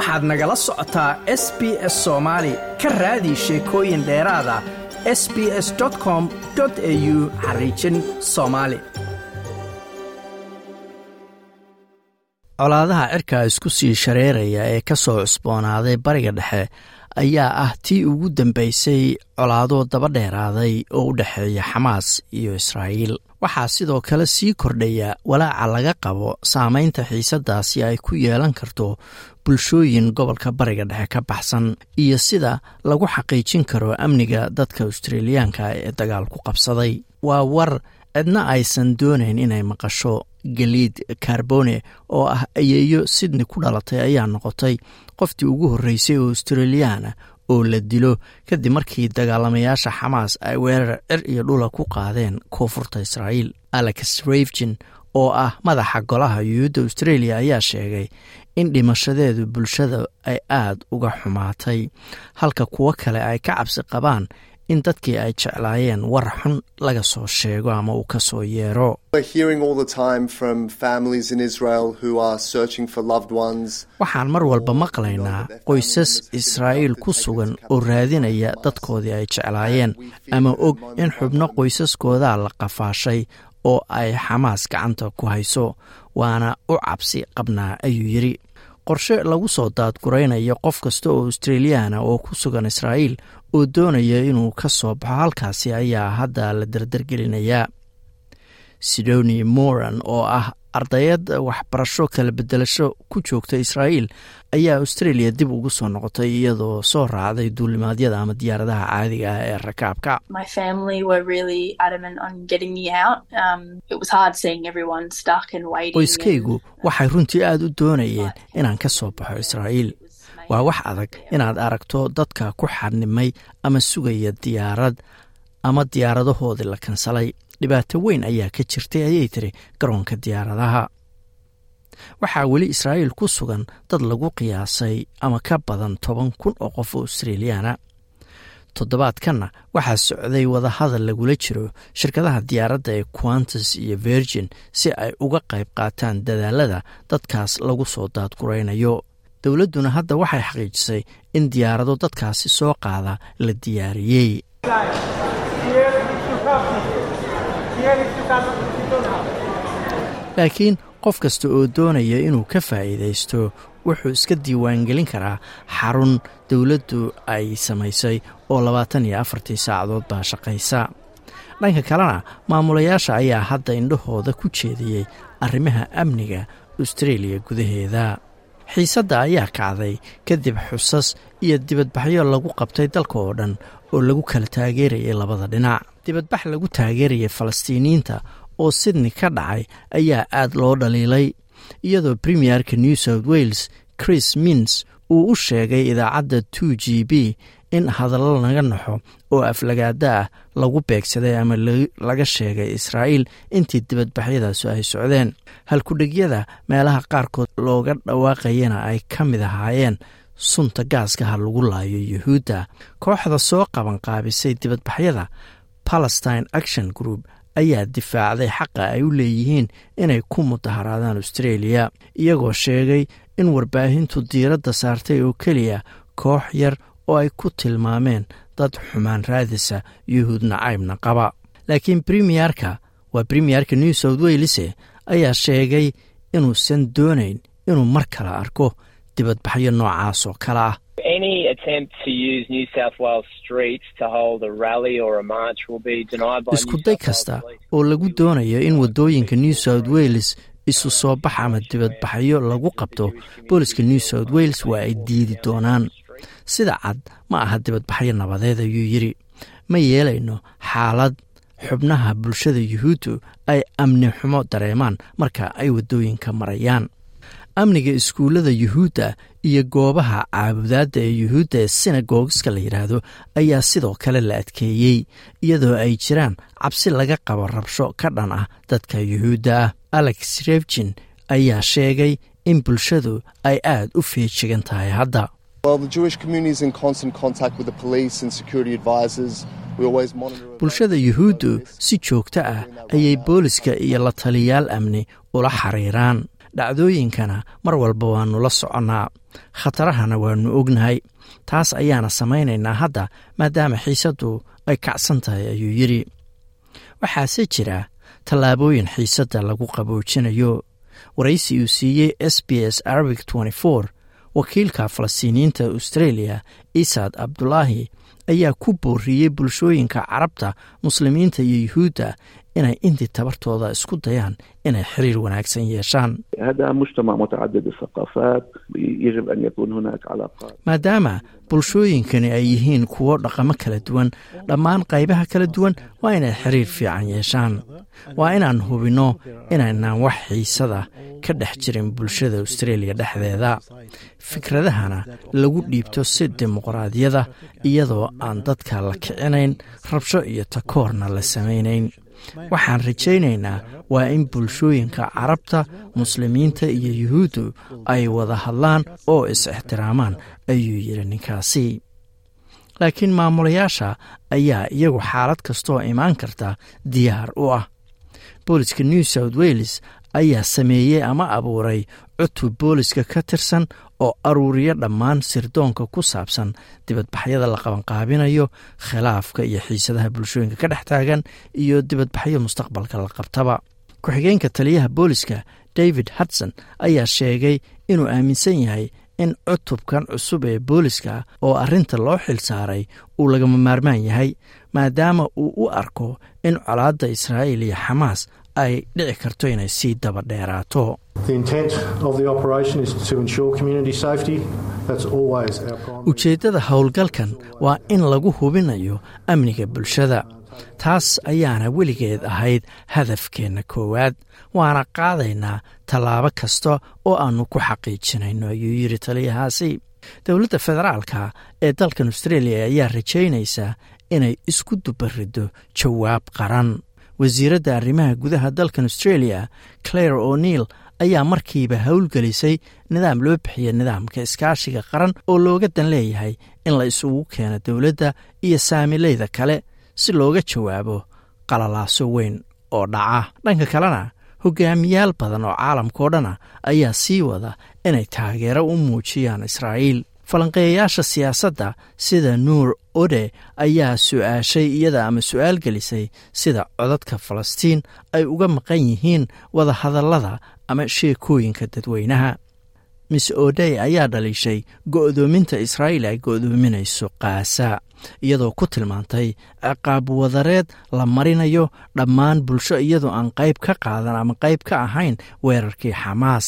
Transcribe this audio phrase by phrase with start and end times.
[0.00, 1.10] waxaad nagala socotaa
[1.42, 1.60] s b
[1.92, 4.56] s soomaali ka raadi sheekooyin dheeraada
[5.20, 5.68] s b s
[6.04, 6.22] com
[6.90, 7.96] au xariijin
[8.32, 8.78] soomaali
[12.60, 16.62] colaadaha cirka isku sii shareeraya ee ka soo cusboonaaday bariga dhexe
[17.16, 23.14] ayaa ah tii ugu dambeysay colaado daba dheeraaday oo u dhexeeya xamaas iyo israa'iil.
[23.40, 28.98] Waxaa sidoo kale sii kordhaya walaaca laga qabo saameynta xiisadaasi ay ku yeelan karto
[29.44, 35.92] bulshooyin gobolka bariga dhexe ka baxsan iyo sida lagu xaqiijin karo amniga dadka australiyaanka ee
[35.98, 37.00] dagaal ku qabsaday.
[37.22, 37.80] Waa war
[38.14, 44.76] cidna aysan doonayn inay maqasho galiid carbone oo ah ayeeyo sydney ku dhalatay ayaa noqotay
[45.18, 47.12] qoftii ugu horreysay oo australiyaana
[47.48, 48.16] oo la dilo.
[48.48, 54.76] Kadib markii dagaalamayaasha xamaas ay weerar cir iyo dhula ku qaadeen koonfurta israa'iil alex ravgin
[55.14, 58.06] oo ah madaxa golaha yuhuudda australia ayaa sheegay
[58.56, 61.88] in dhimashadeedu bulshada ay aada uga xumaatay.
[62.34, 64.26] Halka kuwo kale ay ka cabsi qabaan
[64.72, 66.54] in dadkii ay jeclaayeen war xun
[66.86, 68.90] laga soo sheego ama uu ka soo yeero.
[74.00, 76.10] Waxaan mar walba maqlaynaa qoysas
[76.40, 79.92] israa'iil ku sugan oo raadinaya dadkoodii ay jeclaayeen
[80.36, 83.20] ama og in xubno qoysaskoodaa la qafaashay
[83.70, 85.76] oo ay xamaas gacanta ku hayso
[86.18, 88.32] waana u cabsi qabnaa ayuu yidhi
[88.88, 93.14] qorshe lagu soo daadguraynayo qof kasta oo australiyaana oo ku sugan israa'iil
[93.56, 97.64] oo doonaya inuu ka soo baxo halkaasi ayaa hadda la dardargelinayaa
[98.88, 100.46] sidoni moran oo ah
[100.78, 104.06] ardayad waxbarasho kala bedelasho ku joogta israa'iil
[104.56, 109.58] ayaa australia dib ugu soo noqotay iyadoo soo raacday duulimaadyada ama diyaaradaha caadiga ah ee
[109.68, 110.12] rakaabka.
[115.96, 116.54] Qoyskaygu
[116.86, 119.90] waxay runtii aada u doonayeen inaan ka soo baxo israa'iil.
[120.50, 123.30] waa wax adag inaad aragto dadka ku xadnimay
[123.66, 124.96] ama sugaya diyaarad
[125.68, 127.28] ama diyaaradahoodii la kansalay
[127.60, 129.50] dhibaato weyn ayaa ka jirtay ayay tiri
[129.80, 130.82] garoonka diyaaradaha.
[132.22, 136.90] Waxaa weli israa'iil ku sugan dad lagu qiyaasay ama ka badan toban kun oo qof
[136.96, 137.72] oo australiyaana
[138.76, 141.64] toddobaadkanna waxaa socday wadahadal lagula jiro
[141.98, 146.78] shirkadaha diyaaradda ee quantus iyo virgin si ay uga qayb qaataan dadaalada
[147.10, 148.94] dadkaas lagu soo daadguraynayo.
[149.44, 151.00] Dowladduna hadda waxay xaqiijisay
[151.36, 154.30] in diyaarado dadkaasi soo qaada la diyaariyey
[160.36, 163.38] laakiin qof kasta oo doonaya inuu ka faa'iidaysto
[163.86, 165.36] wuxuu iska diiwaangelin karaa
[165.78, 166.14] xarun
[166.50, 167.00] dowladdu
[167.34, 168.16] ay samaysay
[168.52, 170.80] oo labaatan iyo afartii saacadood baa shaqaysa.
[171.60, 172.16] Dhanka kalena
[172.48, 175.04] maamulayaasha ayaa hadda indhahooda ku jeediyey
[175.44, 176.40] arrimaha amniga
[176.80, 178.04] austraeliya gudaheeda
[178.74, 179.94] xiisadda ayaa kacday
[180.28, 181.06] kadib xusas
[181.44, 183.52] iyo dibadbaxyo lagu qabtay dalka oo dhan
[183.92, 185.82] oo lagu kala taageerayay labada dhinac.
[186.04, 188.16] Dibadbax lagu taageerayay falastiiniyiinta
[188.62, 189.62] oo sydney ka dhacay
[189.98, 191.26] ayaa aad loo dhaliilay
[191.86, 193.60] iyadoo premierka new south wales
[194.00, 194.72] chris mins
[195.14, 197.12] uu u sheegay idaacadda two g b
[197.76, 198.94] in hadallo laga naxo
[199.32, 200.26] oo aflagaada ah
[200.60, 201.56] lagu beegsaday ama
[202.08, 203.24] laga sheegay israa'iil
[203.56, 205.28] intii dibadbaxyadaasu ay socdeen.
[205.70, 209.96] Halkudhegyada meelaha qaarkood looga dhawaaqayana ay ka mid ahaayeen
[210.50, 212.58] sunta gaaska ha lagu laayo yuhuudda.
[213.02, 215.24] Kooxda soo qabanqaabisay dibadbaxyada
[215.84, 217.20] palestine action group
[217.60, 219.66] ayaa difaacday xaqa ay u leeyihiin
[220.02, 221.90] inay ku mudaharaadaan australia
[222.22, 223.02] iyagoo sheegay
[223.40, 225.78] in warbaahintu diiradda saartay oo keliya
[226.20, 226.74] koox yar
[227.08, 228.24] oo ay ku tilmaameen
[228.58, 229.82] dad xumaan raadisa
[230.14, 231.32] yuhuud nacaybna qaba.
[231.68, 232.78] Laakiin premierka
[233.12, 234.66] waa premierka new south welese
[235.06, 235.86] ayaa sheegay
[236.34, 237.38] inuusan doonayn
[237.68, 238.66] inuu mar kale arko
[239.16, 240.76] dibadbaxyo noocaas oo kale ah.
[246.52, 250.36] Iskuday kasta oo lagu doonayo in waddooyinka new south wales
[250.66, 253.12] isu soo bax ama dibadbaxyo lagu qabto
[253.48, 255.90] booliska new south wales waa ay diidi doonaan
[256.52, 256.98] sida cad
[257.30, 259.12] ma aha dibadbaxyo nabadeed ayuu yidhi
[259.70, 260.36] ma yeelayno
[260.70, 261.14] xaalad
[261.66, 263.12] xubnaha bulshada yuhuuddu
[263.52, 266.88] ay amni xumo dareemaan marka ay waddooyinka marayaan.
[267.60, 269.06] Amniga iskuullada yuhuudda
[269.48, 272.98] iyo goobaha caabudaadda ee yuhuudda ee sinagogiska la yidhaahdo
[273.40, 274.98] ayaa sidoo kale la adkeeyey
[275.44, 279.54] iyadoo ay jiraan cabsi laga qabo rabsho ka dhan ah dadka yuhuudda.
[279.64, 280.18] Ah alex
[280.48, 280.94] revgin
[281.34, 282.12] ayaa sheegay
[282.50, 283.14] in bulshadu
[283.48, 285.22] ay aad u feejigan tahay hadda
[290.60, 292.64] bulshada yuhuuddu si joogto ah
[292.94, 296.18] ayay booliska iyo la taliyaal amni ula xiriiraan.
[296.56, 299.08] Dhacdooyinkana mar walba waannu la soconnaa.
[299.60, 300.96] Khatarahana waannu ognahay.
[301.46, 303.08] Taas ayaana samaynaynaa hadda
[303.38, 304.30] maadaama xiisaddu
[304.66, 306.02] ay kacsan tahay ayuu yidhi.
[307.02, 307.78] Waxaase jira
[308.24, 310.52] tallaabooyin xiisadda lagu qaboojinayo.
[311.16, 313.20] Waraysi uu siiyey s b s arabic
[314.34, 316.40] wakiilka falastiiniyiinta australia
[316.74, 317.90] isaad abdulaahi
[318.28, 322.14] ayaa ku booriyey bulshooyinka carabta muslimiinta iyo yuhuudda
[322.54, 324.34] inay intii tabartooda isku dayaan
[324.64, 326.18] inay xiriir wanaagsan yeeshaan.
[330.66, 334.10] Maadaama bulshooyinkani ay yihiin kuwo dhaqamo kala duwan
[334.48, 337.62] dhammaan qaybaha kala duwan waa inay xiriir fiican yeeshaan.
[338.16, 339.16] Waa inaan hubinno
[339.50, 340.86] inaynaan wax xiisada
[341.30, 343.52] ka dhex jirin bulshada australia dhexdeeda.
[344.18, 347.22] Fikradahana lagu dhiibto si dimuqraadiyada
[347.64, 349.52] iyadoo aan dadka la kicinayn
[349.90, 351.90] rabsho iyo takoorna la samaynayn.
[352.52, 353.58] Waxaan rajaynaynaa
[353.90, 357.44] waa in bulshooyinka carabta muslimiinta iyo yuhuuddu
[357.86, 360.14] ay wada hadlaan oo is-ixtiraamaan
[360.48, 361.80] ayuu yidhi ninkaasi.
[362.80, 363.88] Laakiin maamulayaasha
[364.36, 366.56] ayaa iyagu xaalad kastooo imaan karta
[366.92, 367.64] diyaar u ah.
[368.46, 369.80] Booliska new south wales
[370.18, 371.80] ayaa sameeyey ama abuuray
[372.18, 373.64] cutub booliska ka tirsan
[374.04, 376.52] oo aruuriyo dhammaan sirdoonka ku saabsan
[376.86, 378.44] dibadbaxyada la qabanqaabinayo
[378.86, 381.22] khilaafka iyo xiisadaha bulshooyinka ka dhex taagan
[381.62, 383.54] iyo dibadbaxyo mustaqbalka la qabtaba.
[384.02, 385.36] Ku-xigeenka taliyaha booliska
[385.76, 386.50] david hudson
[386.86, 387.56] ayaa sheegay
[387.88, 388.86] inuu aaminsan yahay
[389.22, 392.82] in cutubkan cusub ee booliska oo arrinta loo xil saaray
[393.20, 394.30] uu lagama maarmaan yahay
[394.74, 396.08] maadaama uu u arko
[396.48, 398.20] in colaadda israa'iil iyo xamaas
[398.56, 400.98] ay dhici karto inay sii daba dheeraato.
[406.06, 407.30] Ujeeddada howlgalkan
[407.60, 410.24] waa in lagu hubinayo amniga bulshada.
[410.78, 414.14] Taas ayaana weligeed ahayd hadafkeenna koowaad
[414.54, 419.70] waana qaadaynaa tallaabo kasta oo aannu ku xaqiijinayno ayuu yidhi taliyahaasi.
[420.26, 421.30] Dowladda federaalka
[421.62, 423.74] ee dalkan australia ayaa rajaynaysaa
[424.10, 425.44] inay isku dubariddo
[425.78, 426.78] jawaab qaran
[427.20, 429.40] wasiiradda arrimaha gudaha dalkan australia
[429.86, 430.64] claire o'neil
[431.04, 432.54] ayaa markiiba howlgelisay
[432.94, 436.34] nidaam loo bixiya nidaamka iskaashiga qaran oo looga dan leeyahay
[436.66, 438.08] in la isugu keeno dowladda
[438.46, 439.56] iyo saamileyda kale
[440.02, 440.96] si looga jawaabo
[441.50, 442.36] qalalaaso weyn
[442.76, 443.20] oo dhaca.
[443.44, 444.02] Dhanka kalena
[444.44, 446.32] hogaamiyaal badan oo caalamkao dhana
[446.70, 447.52] ayaa sii wada
[447.88, 450.00] inay taageero u muujiyaan israa'iil
[450.30, 457.82] falanqeeyayaasha siyaasadda sida nuur ode ayaa su'aashay iyada ama su'aal gelisay sida codadka falastiin
[458.16, 460.38] ay uga maqan yihiin wada hadallada
[460.68, 462.32] ama sheekooyinka dadweynaha.
[463.10, 464.58] Miss odey ayaa dhaliishay
[464.94, 467.80] go'doominta israa'iil ay go'doominayso kaasa
[468.22, 469.28] iyadoo ku tilmaantay
[469.62, 471.64] ciqaab wadareed la marinayo
[471.98, 476.46] dhammaan bulsho iyadoo aan qayb ka qaadan ama qayb ka ahayn weerarkii xamaas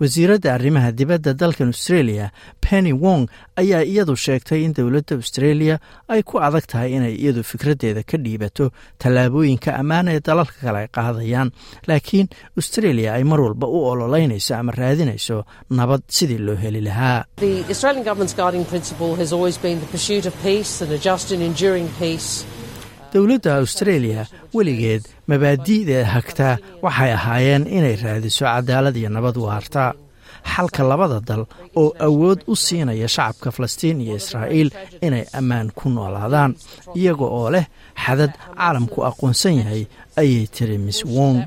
[0.00, 2.30] wasiiradda arrimaha dibadda dalkan australia
[2.66, 3.22] penny wong
[3.62, 5.74] ayaa iyadu sheegtay in dowladda australia
[6.08, 8.66] ay ku adag tahay inay iyadu fikraddeeda ka dhiibato
[9.02, 11.48] tallaabooyinka ammaana ee dalalka kale ay qaadayaan.
[11.88, 12.26] Laakiin
[12.60, 15.44] australia ay mar walba u ololeynayso ama raadinayso
[15.78, 17.24] nabad sidii loo heli lahaa
[23.14, 24.20] dowladda australia
[24.54, 26.54] weligeed mabaadi'da hagtaa
[26.84, 29.84] waxay ahaayeen inay raadiso cadaalad iyo nabad waarta.
[30.54, 31.42] Xalka labada dal
[31.80, 34.70] oo awood u siinaya shacabka falastiin iyo israa'iil
[35.06, 36.52] inay ammaan ku noolaadaan
[37.00, 37.66] iyaga oo leh
[38.04, 39.82] xadad caalamku aqoonsan yahay
[40.20, 41.38] ayay tiri miss wong.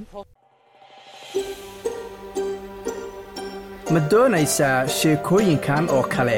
[3.93, 6.37] Ma doonaysaa sheekooyinkan oo kale